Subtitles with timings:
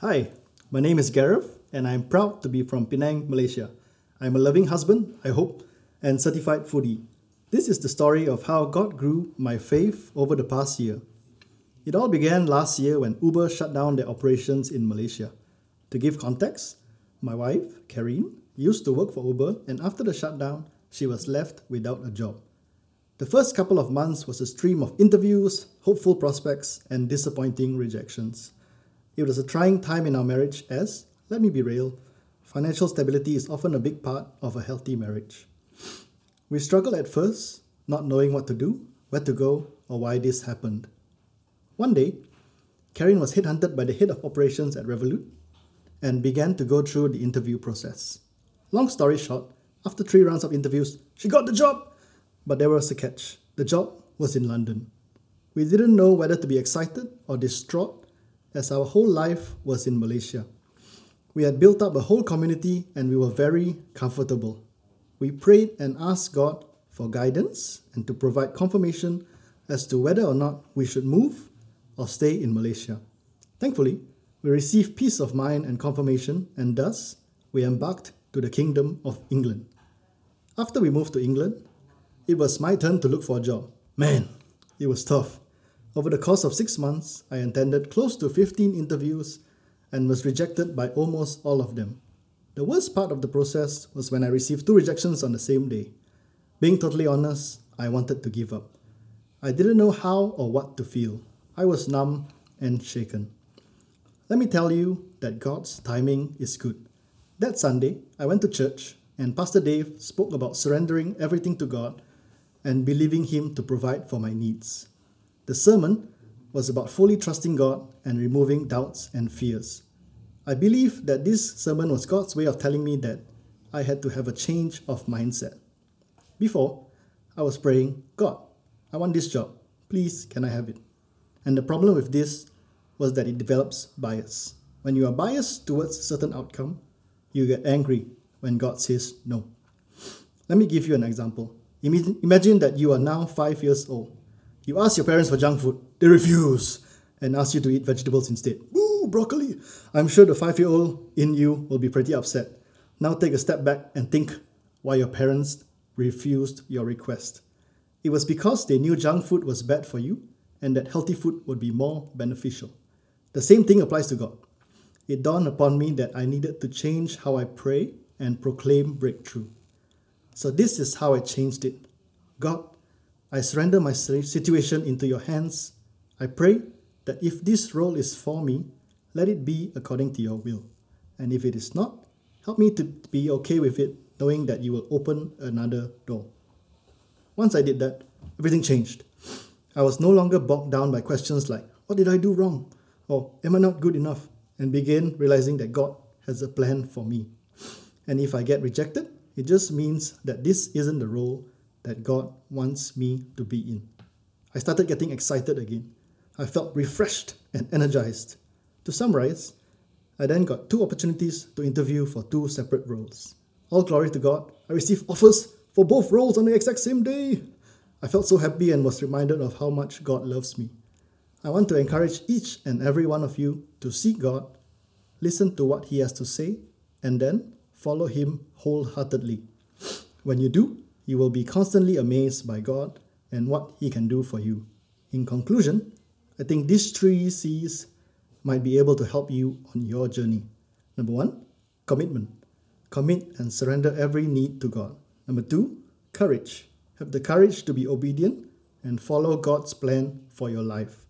[0.00, 0.28] Hi,
[0.70, 3.70] my name is Gareth, and I'm proud to be from Penang, Malaysia.
[4.20, 5.66] I'm a loving husband, I hope,
[6.02, 7.06] and certified foodie.
[7.50, 11.00] This is the story of how God grew my faith over the past year.
[11.86, 15.32] It all began last year when Uber shut down their operations in Malaysia.
[15.88, 16.76] To give context,
[17.22, 21.62] my wife, Karine, used to work for Uber, and after the shutdown, she was left
[21.70, 22.36] without a job.
[23.16, 28.52] The first couple of months was a stream of interviews, hopeful prospects, and disappointing rejections.
[29.16, 31.98] It was a trying time in our marriage as, let me be real,
[32.42, 35.46] financial stability is often a big part of a healthy marriage.
[36.50, 40.42] We struggled at first, not knowing what to do, where to go, or why this
[40.42, 40.86] happened.
[41.76, 42.16] One day,
[42.94, 45.24] Karine was headhunted by the head of operations at Revolut
[46.02, 48.18] and began to go through the interview process.
[48.70, 49.44] Long story short,
[49.86, 51.88] after three rounds of interviews, she got the job!
[52.46, 54.90] But there was a catch the job was in London.
[55.54, 58.05] We didn't know whether to be excited or distraught
[58.56, 60.46] as our whole life was in Malaysia.
[61.34, 64.64] We had built up a whole community and we were very comfortable.
[65.18, 69.26] We prayed and asked God for guidance and to provide confirmation
[69.68, 71.50] as to whether or not we should move
[71.96, 73.00] or stay in Malaysia.
[73.60, 74.00] Thankfully,
[74.42, 77.16] we received peace of mind and confirmation, and thus
[77.52, 79.66] we embarked to the Kingdom of England.
[80.56, 81.64] After we moved to England,
[82.26, 83.70] it was my turn to look for a job.
[83.96, 84.28] Man,
[84.78, 85.40] it was tough.
[85.96, 89.38] Over the course of six months, I attended close to 15 interviews
[89.90, 92.02] and was rejected by almost all of them.
[92.54, 95.70] The worst part of the process was when I received two rejections on the same
[95.70, 95.92] day.
[96.60, 98.76] Being totally honest, I wanted to give up.
[99.42, 101.22] I didn't know how or what to feel.
[101.56, 102.28] I was numb
[102.60, 103.30] and shaken.
[104.28, 106.90] Let me tell you that God's timing is good.
[107.38, 112.02] That Sunday, I went to church and Pastor Dave spoke about surrendering everything to God
[112.62, 114.88] and believing Him to provide for my needs.
[115.46, 116.08] The sermon
[116.52, 119.82] was about fully trusting God and removing doubts and fears.
[120.44, 123.20] I believe that this sermon was God's way of telling me that
[123.72, 125.58] I had to have a change of mindset.
[126.38, 126.86] Before,
[127.36, 128.38] I was praying, God,
[128.92, 129.50] I want this job.
[129.88, 130.78] Please, can I have it?
[131.44, 132.50] And the problem with this
[132.98, 134.54] was that it develops bias.
[134.82, 136.80] When you are biased towards a certain outcome,
[137.32, 138.06] you get angry
[138.40, 139.46] when God says no.
[140.48, 141.54] Let me give you an example.
[141.82, 144.15] Imagine that you are now five years old
[144.66, 146.80] you ask your parents for junk food, they refuse
[147.20, 148.58] and ask you to eat vegetables instead.
[148.76, 149.58] Ooh, broccoli!
[149.94, 152.48] I'm sure the five year old in you will be pretty upset.
[153.00, 154.32] Now take a step back and think
[154.82, 157.40] why your parents refused your request.
[158.04, 160.22] It was because they knew junk food was bad for you
[160.60, 162.70] and that healthy food would be more beneficial.
[163.32, 164.36] The same thing applies to God.
[165.08, 169.48] It dawned upon me that I needed to change how I pray and proclaim breakthrough.
[170.34, 171.86] So, this is how I changed it
[172.38, 172.64] God,
[173.32, 175.72] I surrender my situation into your hands.
[176.20, 176.62] I pray
[177.04, 178.66] that if this role is for me,
[179.14, 180.62] let it be according to your will.
[181.18, 182.06] And if it is not,
[182.44, 186.26] help me to be okay with it, knowing that you will open another door.
[187.34, 188.04] Once I did that,
[188.38, 189.04] everything changed.
[189.74, 192.72] I was no longer bogged down by questions like, What did I do wrong?
[193.08, 194.28] or Am I not good enough?
[194.58, 197.26] and began realizing that God has a plan for me.
[198.06, 201.44] And if I get rejected, it just means that this isn't the role
[201.86, 203.88] that God wants me to be in.
[204.54, 205.94] I started getting excited again.
[206.36, 208.36] I felt refreshed and energized.
[208.84, 209.52] To summarize,
[210.18, 213.36] I then got two opportunities to interview for two separate roles.
[213.70, 217.42] All glory to God, I received offers for both roles on the exact same day.
[218.02, 220.70] I felt so happy and was reminded of how much God loves me.
[221.44, 224.44] I want to encourage each and every one of you to seek God,
[225.20, 226.58] listen to what He has to say,
[227.04, 229.44] and then follow Him wholeheartedly.
[230.24, 232.98] When you do, you will be constantly amazed by God
[233.32, 234.66] and what He can do for you.
[235.12, 235.92] In conclusion,
[236.38, 237.86] I think these three C's
[238.42, 240.42] might be able to help you on your journey.
[240.96, 241.46] Number one,
[241.86, 242.28] commitment.
[242.90, 244.96] Commit and surrender every need to God.
[245.26, 245.78] Number two,
[246.12, 246.68] courage.
[246.98, 248.46] Have the courage to be obedient
[248.82, 251.06] and follow God's plan for your life.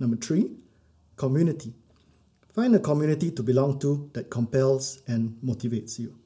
[0.00, 0.52] Number three,
[1.16, 1.74] community.
[2.54, 6.16] Find a community to belong to that compels and motivates you.